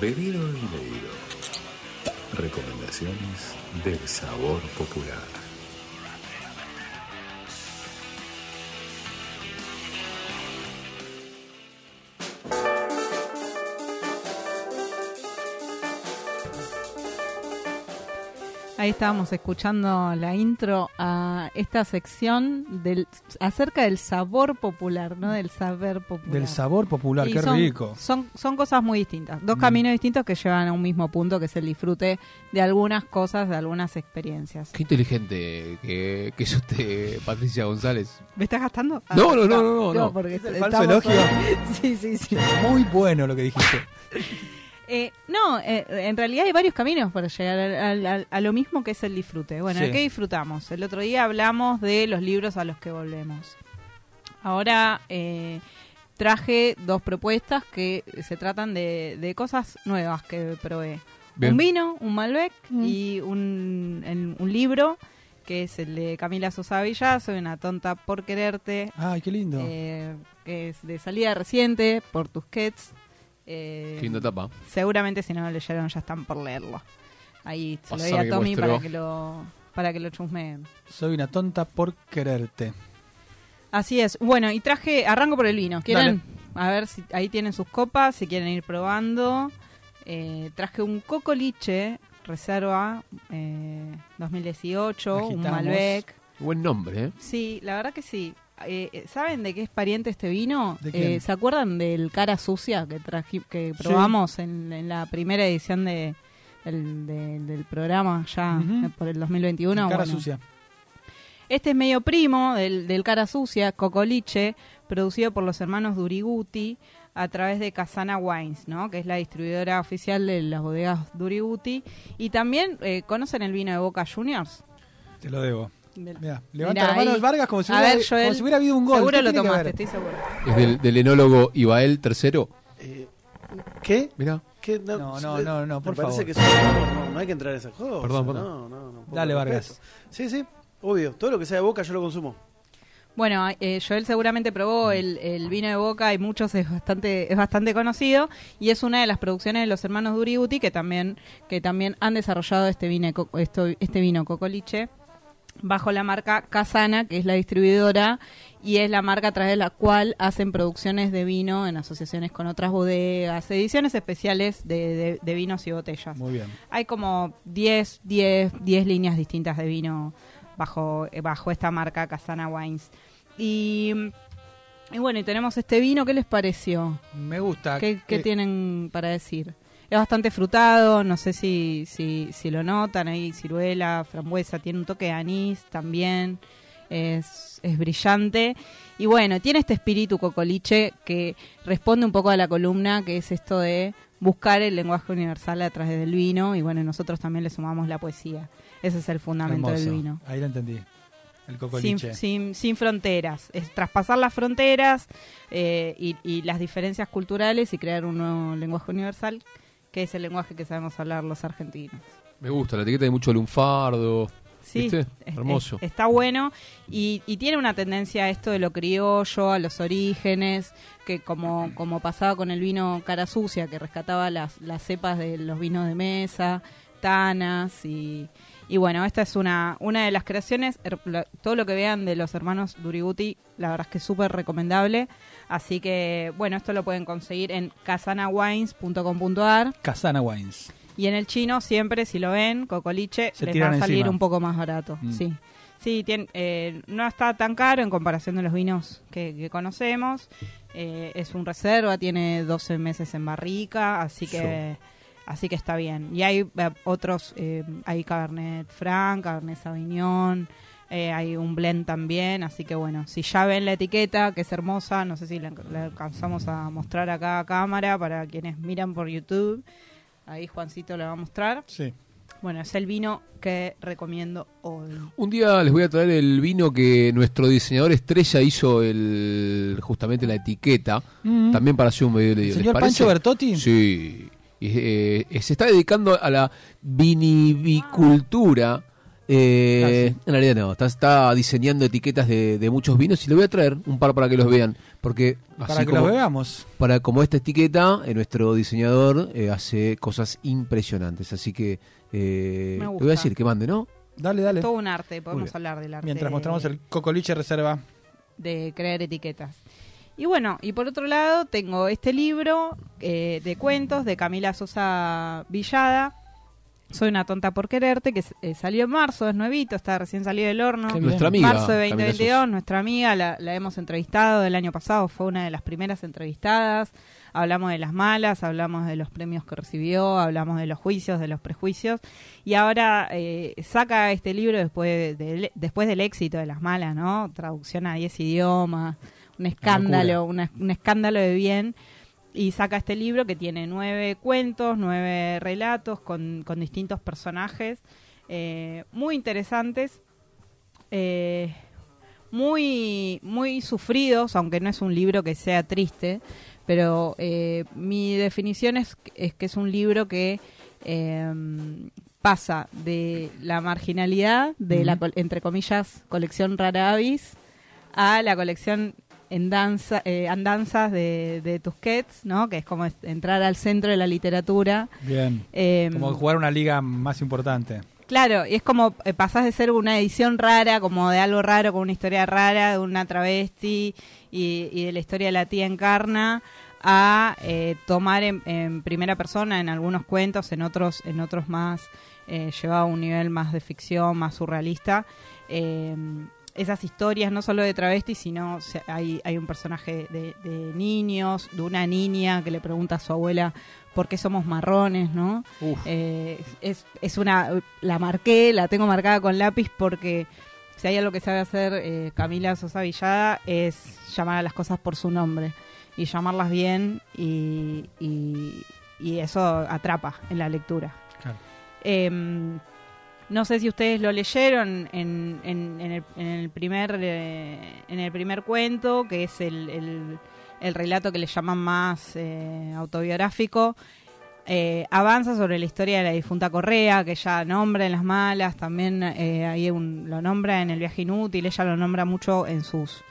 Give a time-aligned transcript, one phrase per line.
[0.00, 1.10] Bebido y leído.
[2.34, 5.49] Recomendaciones del sabor popular.
[18.80, 23.06] Ahí estábamos escuchando la intro a esta sección del
[23.38, 25.32] acerca del sabor popular, ¿no?
[25.32, 26.32] Del saber popular.
[26.32, 27.94] Del sabor popular, Y qué son, rico.
[27.98, 29.44] Son, son cosas muy distintas.
[29.44, 29.60] Dos Mm.
[29.60, 32.18] caminos distintos que llevan a un mismo punto, que es el disfrute
[32.52, 34.70] de algunas cosas, de algunas experiencias.
[34.72, 38.18] Qué inteligente que, que es usted, Patricia González.
[38.36, 39.02] ¿Me estás gastando?
[39.08, 40.10] Ah, No, no, no, no, no.
[40.10, 41.10] porque ¿Es el falso elogio?
[41.82, 42.34] sí, sí, sí.
[42.66, 43.76] Muy bueno lo que dijiste.
[44.92, 48.82] Eh, no, eh, en realidad hay varios caminos para llegar al- al- a lo mismo
[48.82, 49.62] que es el disfrute.
[49.62, 49.86] Bueno, Sí.
[49.86, 50.68] ¿de qué disfrutamos?
[50.72, 53.56] El otro día hablamos de los libros a los que volvemos.
[54.42, 55.60] Ahora eh,
[56.16, 61.00] traje dos propuestas que se tratan de, de cosas nuevas que probé.
[61.36, 61.52] Bien.
[61.52, 62.84] Un vino, un Malbec Mm.
[62.84, 64.98] y un, en- un libro
[65.46, 69.58] que es el de Camila Sosa Villa, Soy una tonta por quererte, Ay, qué lindo.
[69.62, 72.92] eh, que es de salida reciente por Tusquets.
[73.52, 74.48] Eh, Qué linda tapa.
[74.68, 76.80] Seguramente si no lo leyeron ya están por leerlo.
[77.42, 78.66] Ahí se lo doy a Tommy muestro.
[78.68, 80.66] para que lo para que lo chusmeen.
[80.88, 82.72] Soy una tonta por quererte.
[83.72, 84.18] Así es.
[84.20, 85.82] Bueno, y traje, arranco por el vino.
[85.82, 86.22] ¿Quieren?
[86.54, 89.50] A ver si ahí tienen sus copas, si quieren ir probando.
[90.04, 95.50] Eh, traje un cocoliche reserva eh, 2018, un Agitamos.
[95.50, 96.14] Malbec.
[96.38, 97.12] Buen nombre, ¿eh?
[97.18, 98.32] Sí, la verdad que sí.
[98.66, 100.78] Eh, ¿Saben de qué es pariente este vino?
[100.92, 105.84] Eh, ¿Se acuerdan del cara sucia que traji- que probamos en, en la primera edición
[105.86, 106.14] de,
[106.64, 109.88] del, de- del programa ya eh, por el 2021?
[109.88, 110.38] Cara Bueno, sucia.
[111.48, 114.54] Este es medio primo del, del cara sucia, Cocoliche,
[114.88, 116.78] producido por los hermanos Duriguti
[117.14, 118.88] a través de Casana Wines, ¿no?
[118.88, 121.82] que es la distribuidora oficial de las bodegas Duriguti.
[122.18, 124.62] Y también, eh, ¿conocen el vino de Boca Juniors?
[125.20, 125.72] Te lo debo.
[125.96, 127.16] Mira, levanta Mirá, la mano ahí.
[127.16, 128.96] el Vargas como si, A hubiera, ver, Joel, como si hubiera habido un gol.
[128.98, 129.80] Seguro ¿Qué lo tiene que tomaste, ver?
[129.80, 130.16] estoy seguro.
[130.48, 132.46] Es del, del enólogo Ibael III.
[132.80, 133.08] Eh,
[133.82, 134.10] ¿Qué?
[134.16, 134.40] Mira.
[134.60, 134.78] ¿Qué?
[134.78, 136.24] No, no, no, no, por me parece favor.
[136.26, 138.02] que eso- no, no, no hay que entrar en esas cosas.
[138.02, 138.44] Perdón, perdón.
[138.44, 139.50] No, no, no, poco Dale, respeto.
[139.56, 139.80] Vargas.
[140.10, 140.44] Sí, sí,
[140.82, 141.12] obvio.
[141.12, 142.36] Todo lo que sea de boca yo lo consumo.
[143.16, 147.36] Bueno, eh, Joel seguramente probó el, el vino de Boca, hay muchos, es bastante, es
[147.36, 148.30] bastante conocido
[148.60, 151.18] y es una de las producciones de los hermanos Duriguti que también,
[151.48, 153.10] que también han desarrollado este vino,
[153.80, 154.88] este vino Cocoliche
[155.62, 158.18] bajo la marca Casana, que es la distribuidora
[158.62, 162.30] y es la marca a través de la cual hacen producciones de vino en asociaciones
[162.32, 166.16] con otras bodegas, ediciones especiales de, de- de vinos y botellas.
[166.16, 166.46] Muy bien.
[166.70, 170.14] Hay como 10, 10, 10 líneas distintas de vino
[170.56, 172.90] bajo, eh, bajo esta marca Casana Wines.
[173.38, 173.92] Y,
[174.92, 176.98] y bueno, y tenemos este vino, ¿qué les pareció?
[177.14, 177.78] Me gusta.
[177.78, 179.54] ¿Qué, qué Eh, tienen para decir?
[179.90, 184.84] Es bastante frutado, no sé si, si, si lo notan, ahí ciruela, frambuesa, tiene un
[184.84, 186.38] toque de anís también,
[186.88, 188.56] es, es brillante.
[188.98, 191.34] Y bueno, tiene este espíritu cocoliche que
[191.64, 195.70] responde un poco a la columna, que es esto de buscar el lenguaje universal a
[195.70, 198.48] través del vino, y bueno, nosotros también le sumamos la poesía.
[198.82, 199.84] Ese es el fundamento hermoso.
[199.86, 200.20] del vino.
[200.26, 200.78] Ahí lo entendí.
[201.48, 205.08] El sin, sin fronteras, es traspasar las fronteras
[205.50, 209.42] eh, y, y las diferencias culturales y crear un nuevo lenguaje universal,
[209.90, 212.00] que es el lenguaje que sabemos hablar los argentinos.
[212.40, 214.28] Me gusta, la etiqueta de mucho lunfardo.
[214.62, 215.00] Sí, ¿Viste?
[215.00, 215.76] es- Hermoso.
[215.76, 216.52] es- está bueno
[216.88, 220.74] y, y tiene una tendencia a esto de lo criollo, a los orígenes,
[221.06, 225.38] que como, como pasaba con el vino cara sucia, que rescataba las, las cepas de
[225.38, 226.62] los vinos de mesa,
[227.84, 228.28] y,
[228.68, 230.78] y bueno, esta es una, una de las creaciones,
[231.42, 235.08] todo lo que vean de los hermanos Duriguti, la verdad es que es súper recomendable,
[235.48, 240.72] así que bueno, esto lo pueden conseguir en casanawines.com.ar Casana Wines.
[240.96, 244.10] y en el chino siempre, si lo ven, cocoliche, Se les va a salir encima.
[244.10, 244.98] un poco más barato.
[245.00, 245.12] Mm.
[245.12, 245.34] Sí,
[245.78, 250.28] sí eh, no está tan caro en comparación de los vinos que, que conocemos.
[250.74, 254.76] Eh, es un reserva, tiene 12 meses en barrica, así que
[255.30, 256.10] así que está bien.
[256.12, 260.48] Y hay eh, otros, eh, hay Cabernet Franc, Cabernet Sauvignon,
[260.90, 264.50] eh, hay un blend también, así que bueno, si ya ven la etiqueta, que es
[264.52, 268.92] hermosa, no sé si la, la alcanzamos a mostrar acá a cámara para quienes miran
[268.92, 269.62] por YouTube.
[270.26, 271.62] Ahí Juancito le va a mostrar.
[271.66, 271.94] Sí.
[272.42, 274.90] Bueno, es el vino que recomiendo hoy.
[275.16, 280.26] Un día les voy a traer el vino que nuestro diseñador estrella hizo el justamente
[280.26, 281.52] la etiqueta, Mm.
[281.52, 283.56] también para hacer un video de ¿El señor Pancho Bertotti?
[283.56, 284.28] Sí.
[284.60, 286.50] Y, eh, eh, se está dedicando a la
[286.82, 288.84] vinivicultura
[289.32, 290.16] eh, Ah, sí.
[290.26, 290.72] en realidad no.
[290.72, 294.12] Está, está diseñando etiquetas de, de muchos vinos y le voy a traer un par
[294.12, 294.76] para que los vean.
[295.00, 296.66] Porque Para así que como, los veamos.
[296.78, 301.32] para como esta etiqueta, eh, nuestro diseñador eh, hace cosas impresionantes.
[301.32, 301.78] Así que
[302.12, 303.04] eh, Me le gusta.
[303.04, 303.86] voy a decir que mande, ¿no?
[304.16, 304.60] Dale, dale.
[304.62, 306.04] Todo un arte, podemos hablar del arte.
[306.06, 307.78] Mientras mostramos el Cocoliche Reserva.
[308.36, 309.54] de crear etiquetas.
[310.20, 315.46] Y bueno, y por otro lado tengo este libro eh, de cuentos de Camila Sosa
[315.48, 316.14] Villada.
[316.90, 320.48] Soy una tonta por quererte, que eh, salió en marzo, es nuevito, está recién salido
[320.48, 320.88] del horno.
[321.00, 321.48] Nuestra amiga.
[321.48, 322.46] marzo de Camila 2022, Sosa.
[322.48, 326.92] nuestra amiga, la, la hemos entrevistado el año pasado, fue una de las primeras entrevistadas.
[327.32, 331.28] Hablamos de las malas, hablamos de los premios que recibió, hablamos de los juicios, de
[331.28, 331.98] los prejuicios.
[332.44, 337.30] Y ahora eh, saca este libro después, de- después del éxito de las malas, ¿no?
[337.32, 338.96] Traducción a 10 idiomas,
[339.40, 341.74] un escándalo, una- un escándalo de bien.
[342.32, 347.80] Y saca este libro que tiene nueve cuentos, nueve relatos con, con distintos personajes
[348.28, 350.00] eh, muy interesantes,
[350.92, 351.52] eh,
[352.30, 356.20] muy, muy sufridos, aunque no es un libro que sea triste,
[356.66, 360.38] pero eh, mi definición es, es que es un libro que
[360.84, 361.32] eh,
[362.22, 367.32] pasa de la marginalidad, de la, entre comillas, colección rara avis,
[367.92, 368.94] a la colección
[369.30, 372.48] en danza, eh, andanzas de, de Tusquets, ¿no?
[372.48, 374.88] que es como entrar al centro de la literatura.
[375.02, 375.46] Bien.
[375.52, 377.80] Em, Como jugar una liga más importante.
[378.08, 381.72] Claro, y es como eh, pasás de ser una edición rara, como de algo raro,
[381.72, 383.94] con una historia rara, de una travesti
[384.32, 386.42] y, y de la historia de la tía Encarna,
[386.82, 391.82] a eh, tomar en, en primera persona en algunos cuentos, en otros, en otros más,
[392.26, 395.06] eh, llevado a un nivel más de ficción, más surrealista.
[396.54, 401.62] Esas historias, no solo de travestis, sino hay, hay un personaje de, de niños, de
[401.62, 403.52] una niña que le pregunta a su abuela
[403.94, 405.44] por qué somos marrones, ¿no?
[405.84, 407.50] Eh, es, es una
[407.80, 410.26] la marqué la tengo marcada con lápiz porque
[410.76, 414.78] si hay algo que sabe hacer eh, Camila Sosa Villada es llamar a las cosas
[414.78, 415.52] por su nombre
[415.96, 418.62] y llamarlas bien y, y-
[419.00, 421.36] y eso atrapa en la lectura Claro.
[421.82, 422.58] Em,
[423.30, 428.42] no sé si ustedes lo leyeron en, el, en el primer eh, en el primer
[428.42, 430.18] cuento que es el, el-
[430.60, 433.76] el relato que le llaman más eh, autobiográfico.
[434.44, 438.56] Eh, avanza sobre la historia de la difunta Correa, que ella nombra en las malas,
[438.58, 443.02] también eh, ahí lo nombra en el viaje inútil, ella lo nombra mucho en sus,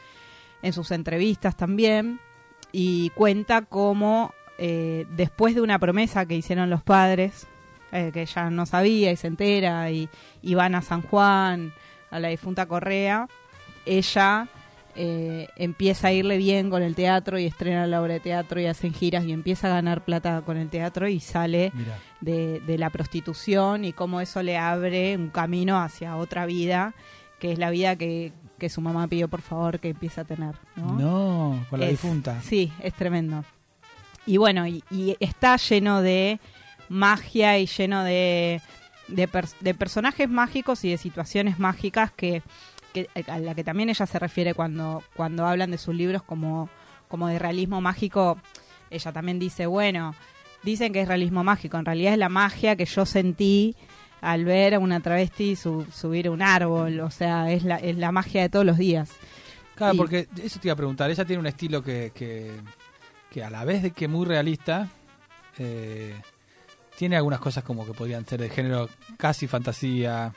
[0.61, 2.19] en sus entrevistas también,
[2.71, 7.47] y cuenta cómo después de una promesa que hicieron los padres,
[7.91, 10.09] eh, que ella no sabía y se entera, y,
[10.41, 11.73] y van a San Juan,
[12.11, 13.27] a la difunta Correa,
[13.85, 14.47] ella
[14.95, 18.65] eh, empieza a irle bien con el teatro y estrena la obra de teatro y
[18.65, 21.71] hacen giras y empieza a ganar plata con el teatro y sale
[22.21, 26.93] de, de la prostitución y cómo eso le abre un camino hacia otra vida,
[27.39, 30.55] que es la vida que, que su mamá pidió por favor que empiece a tener.
[30.75, 30.99] ¿no?
[30.99, 32.41] No, con la Es- difunta.
[32.41, 33.45] Sí, es tremendo.
[34.25, 36.39] Y bueno, y, y está lleno de
[36.89, 38.61] magia y lleno de,
[39.07, 42.41] de, pers- de personajes mágicos y de situaciones mágicas que,
[42.93, 46.69] que a la que también ella se refiere cuando, cuando hablan de sus libros como,
[47.07, 48.37] como de realismo mágico.
[48.89, 50.15] Ella también dice, bueno,
[50.63, 53.75] dicen que es realismo mágico, en realidad es la magia que yo sentí
[54.21, 57.95] al ver a una travesti su- subir a un árbol, o sea, es la, es
[57.97, 59.09] la magia de todos los días.
[59.75, 61.09] Claro, Y- porque eso te iba a preguntar.
[61.09, 62.51] Ella tiene un estilo que, que,
[63.29, 64.89] que a la vez de que muy realista,
[65.57, 66.15] eh,
[66.99, 70.33] tiene algunas cosas como que podrían ser de género casi fantasía.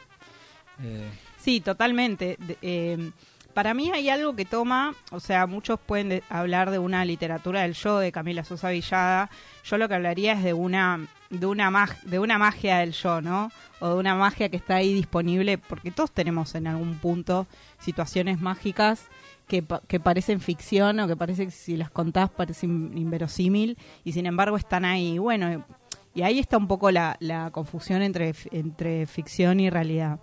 [0.80, 2.38] eh, Sí, totalmente.
[2.62, 3.10] Eh,
[3.52, 7.62] para mí hay algo que toma, o sea, muchos pueden de- hablar de una literatura
[7.62, 9.28] del yo de Camila Sosa Villada.
[9.64, 11.00] Yo lo que hablaría es de una
[11.30, 13.50] de una de una magia del yo, ¿no?
[13.80, 17.48] O de una magia que está ahí disponible, porque todos tenemos en algún punto
[17.80, 19.08] situaciones mágicas
[19.48, 24.26] que, que parecen ficción o que parece que si las contás parecen inverosímil y sin
[24.26, 25.18] embargo están ahí.
[25.18, 25.64] Bueno,
[26.14, 30.20] y ahí está un poco la, la confusión entre, entre ficción y realidad.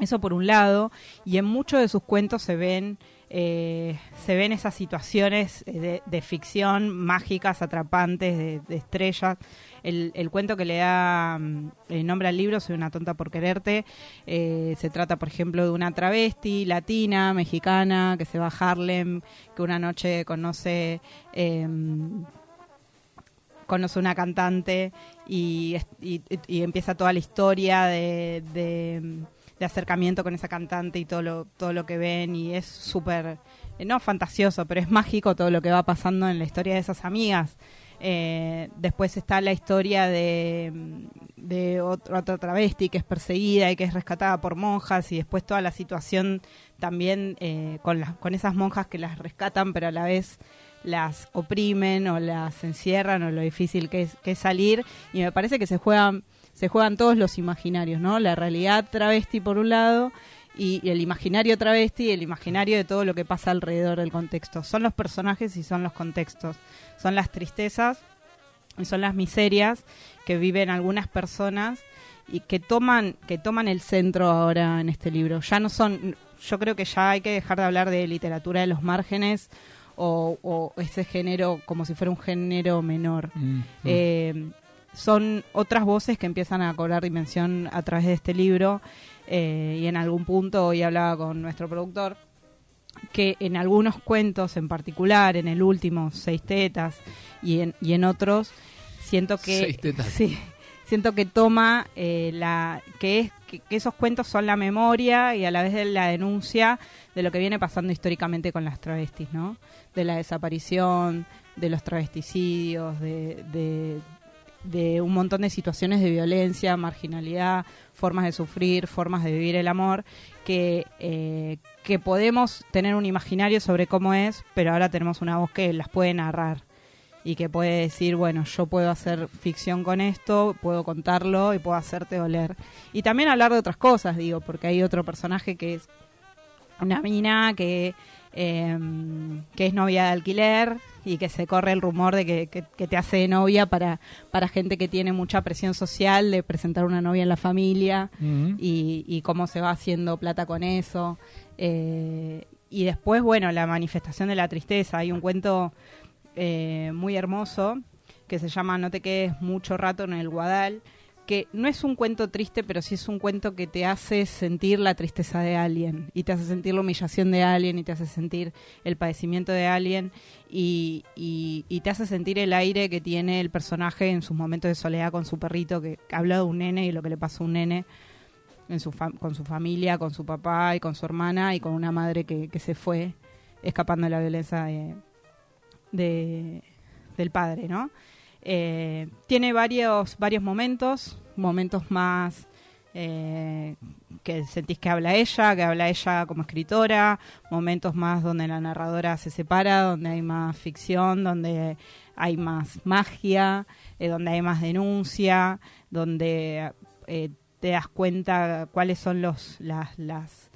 [0.00, 0.90] Eso por un lado,
[1.24, 2.98] y en muchos de sus cuentos se ven,
[3.30, 9.38] eh, se ven esas situaciones eh, de, ficción mágicas, atrapantes, de, de estrellas.
[9.84, 13.30] El, el cuento que le da mm, el nombre al libro, Soy una tonta por
[13.30, 13.84] quererte,
[14.26, 19.20] eh, se trata, por ejemplo, de una travesti latina, mexicana, que se va a Harlem,
[19.54, 21.00] que una noche conoce...
[21.32, 22.24] em,
[23.66, 24.92] conoce una cantante
[25.26, 25.76] y,
[26.48, 29.24] empieza toda la historia de
[29.64, 33.38] acercamiento con esa cantante y todo lo, todo lo que ven y es súper,
[33.78, 36.80] eh, no fantasioso, pero es mágico todo lo que va pasando en la historia de
[36.80, 37.56] esas amigas.
[38.00, 40.72] Eh, después está la historia de,
[41.36, 45.44] de otro- otra travesti que es perseguida y que es rescatada por monjas y después
[45.46, 46.42] toda la situación
[46.78, 50.38] también eh, con, las, con esas monjas que las rescatan pero a la vez
[50.84, 55.32] las oprimen o las encierran o lo difícil que es, que es salir y me
[55.32, 58.20] parece que se juegan se juegan todos los imaginarios, ¿no?
[58.20, 60.12] La realidad travesti por un lado
[60.56, 64.12] y, y el imaginario travesti y el imaginario de todo lo que pasa alrededor del
[64.12, 64.62] contexto.
[64.62, 66.56] Son los personajes y son los contextos.
[66.96, 67.98] Son las tristezas
[68.78, 69.84] y son las miserias
[70.26, 71.80] que viven algunas personas
[72.28, 75.40] y que toman que toman el centro ahora en este libro.
[75.40, 78.66] Ya no son yo creo que ya hay que dejar de hablar de literatura de
[78.66, 79.50] los márgenes
[79.96, 83.30] o, o ese género como si fuera un género menor.
[83.34, 83.64] Mm, mm.
[83.84, 84.50] Eh,
[84.94, 88.80] son otras voces que empiezan a cobrar dimensión a través de este libro
[89.26, 92.16] eh, y en algún punto hoy hablaba con nuestro productor
[93.12, 96.96] que en algunos cuentos en particular, en el último, Seis Tetas,
[97.42, 98.52] y en, y en otros,
[99.00, 99.58] siento que...
[99.58, 100.06] Seis tetas.
[100.14, 100.38] Sí,
[100.86, 102.82] siento que toma eh, la...
[102.98, 103.32] que es
[103.68, 106.78] que, esos cuentos son la memoria y a la vez de la denuncia
[107.14, 109.56] de lo que viene pasando históricamente con las travestis, ¿no?
[109.94, 114.00] De la desaparición, de los travesticidios, de, de,
[114.64, 119.68] de un montón de situaciones de violencia, marginalidad, formas de sufrir, formas de vivir el
[119.68, 120.04] amor,
[120.44, 125.50] que, eh, que podemos tener un imaginario sobre cómo es, pero ahora tenemos una voz
[125.50, 126.62] que las puede narrar
[127.24, 131.76] y que puede decir, bueno, yo puedo hacer ficción con esto, puedo contarlo y puedo
[131.76, 132.54] hacerte doler.
[132.92, 135.88] Y también hablar de otras cosas, digo, porque hay otro personaje que es
[136.80, 137.94] una mina que,
[138.34, 138.78] eh,
[139.56, 140.76] que es novia de alquiler
[141.06, 144.00] y que se corre el rumor de que, que- que te hace de novia para,
[144.30, 148.10] para gente que tiene mucha presión social de presentar una novia en la familia
[148.58, 151.18] y, y cómo se va haciendo plata con eso.
[151.58, 154.98] Eh, y después, bueno, la manifestación de la tristeza.
[154.98, 155.72] Hay un cuento
[156.36, 157.78] eh, muy hermoso
[158.26, 160.82] que se llama No te quedes mucho rato en el Guadal,
[161.26, 164.78] que no es un cuento triste, pero sí es un cuento que te hace sentir
[164.78, 168.06] la tristeza de alguien y te hace sentir la humillación de alguien y te hace
[168.06, 168.52] sentir
[168.84, 170.12] el padecimiento de alguien
[170.50, 171.04] y,
[171.82, 175.24] te hace sentir el aire que tiene el personaje en sus momentos de soledad con
[175.24, 177.84] su perrito, que, habla de un nene y lo que le pasa a un nene
[179.18, 182.48] con su familia, con su papá y con su hermana y con una madre que,
[182.48, 183.14] que se fue
[183.62, 184.94] escapando de la violencia de,
[185.96, 186.62] de-
[187.16, 187.90] del padre, ¿no?
[188.42, 192.46] Eh, tiene varios, varios momentos, momentos más
[192.96, 193.74] eh,
[194.22, 197.18] que sentís que habla ella, que habla ella como escritora,
[197.50, 201.76] momentos más donde la narradora se separa, donde hay más ficción, donde
[202.16, 203.66] hay más magia,
[203.98, 205.58] eh, donde hay más denuncia,
[205.90, 206.72] donde
[207.08, 210.50] eh, te das cuenta cuáles son los, las, las,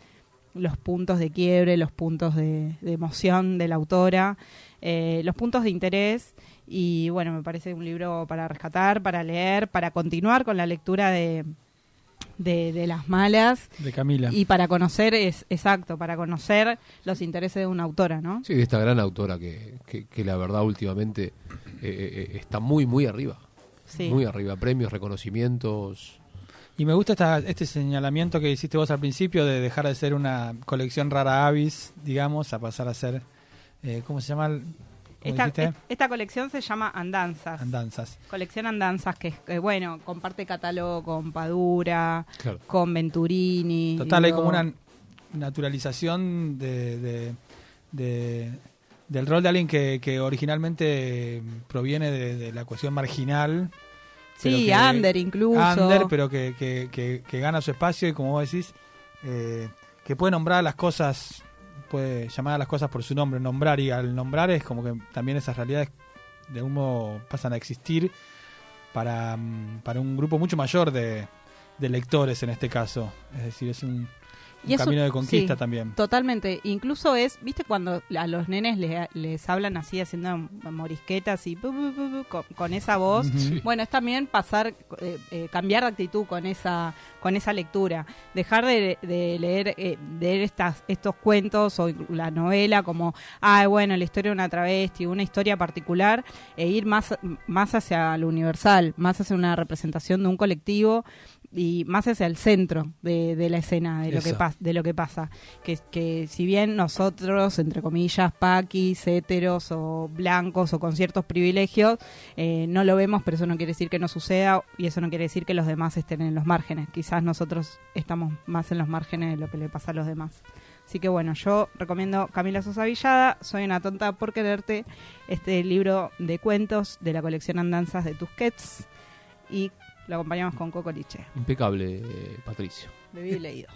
[0.58, 4.36] los puntos de quiebre, los puntos de, de emoción de la autora,
[4.82, 6.34] eh, los puntos de interés.
[6.66, 11.10] Y bueno, me parece un libro para rescatar, para leer, para continuar con la lectura
[11.10, 11.44] de,
[12.36, 14.28] de, de las malas De Camila.
[14.32, 18.42] y para conocer, es exacto, para conocer los intereses de una autora, ¿no?
[18.44, 21.32] Sí, de esta gran autora que, que, que la verdad últimamente eh,
[21.82, 23.38] eh, está muy, muy arriba.
[23.86, 24.10] Sí.
[24.10, 24.56] Muy arriba.
[24.56, 26.17] Premios, reconocimientos.
[26.78, 30.14] Y me gusta esta, este señalamiento que hiciste vos al principio de dejar de ser
[30.14, 33.20] una colección rara avis, digamos, a pasar a ser,
[33.82, 34.46] eh, ¿cómo se llama?
[34.46, 34.62] el-
[35.20, 37.60] ¿Cómo Esta, esta colección se llama Andanzas.
[37.60, 38.18] Andanzas.
[38.30, 42.60] Colección Andanzas, que, es, que, bueno, comparte catálogo con Padura, Claro.
[42.68, 43.96] con Venturini.
[43.98, 44.72] Total, hay como una
[45.34, 47.34] naturalización de, de-
[47.90, 48.52] de-
[49.08, 53.70] del rol de alguien que, que originalmente proviene de, de la cuestión marginal.
[54.38, 55.60] Sí, que- Ander incluso.
[55.82, 58.72] Under, pero que, que- que- que gana su espacio y como vos decís,
[59.24, 59.68] eh,
[60.04, 61.42] que puede nombrar las cosas,
[61.90, 64.94] puede llamar a las cosas por su nombre, nombrar y al nombrar es como que
[65.12, 65.90] también esas realidades
[66.48, 68.10] de algún modo pasan a existir
[68.92, 71.26] para, mm, para un grupo mucho mayor de,
[71.78, 73.12] de lectores en este caso.
[73.36, 74.08] Es decir, es un,
[74.64, 75.58] un Y eso- camino de conquista sí.
[75.58, 75.92] también.
[75.94, 76.60] Totalmente.
[76.64, 82.44] Incluso es, viste, cuando a los nenes le- les hablan así, haciendo morisquetas y con,
[82.54, 83.26] con esa voz.
[83.28, 83.60] Sí.
[83.62, 88.06] Bueno, es también pasar, eh, eh, cambiar de actitud con esa, con esa lectura.
[88.34, 93.66] Dejar de, de leer, eh, de leer estas, estos cuentos o la novela como, ah,
[93.66, 96.24] bueno, la historia de una travesti, una historia particular,
[96.56, 101.04] e ir más, más hacia lo universal, más hacia una representación de un colectivo
[101.50, 104.82] y más hacia el centro de, de la escena, de lo, que pas- de lo
[104.82, 105.30] que pasa.
[105.64, 111.98] Que, que si bien nosotros, entre comillas, paquis, heteros o blancos o con ciertos privilegios,
[112.36, 115.08] eh, no lo vemos, pero eso no quiere decir que no suceda y eso no
[115.08, 116.88] quiere decir que los demás estén en los márgenes.
[116.90, 120.42] Quizás nosotros estamos más en los márgenes de lo que le pasa a los demás.
[120.86, 124.84] Así que bueno, yo recomiendo Camila Sosa Villada, Soy una tonta por quererte,
[125.28, 128.86] este libro de cuentos de la colección Andanzas de Tusquets.
[129.50, 129.70] Y
[130.08, 131.24] lo acompañamos con Coco Liche.
[131.36, 132.90] Impecable, eh, Patricio.
[133.12, 133.68] Bebido y leído.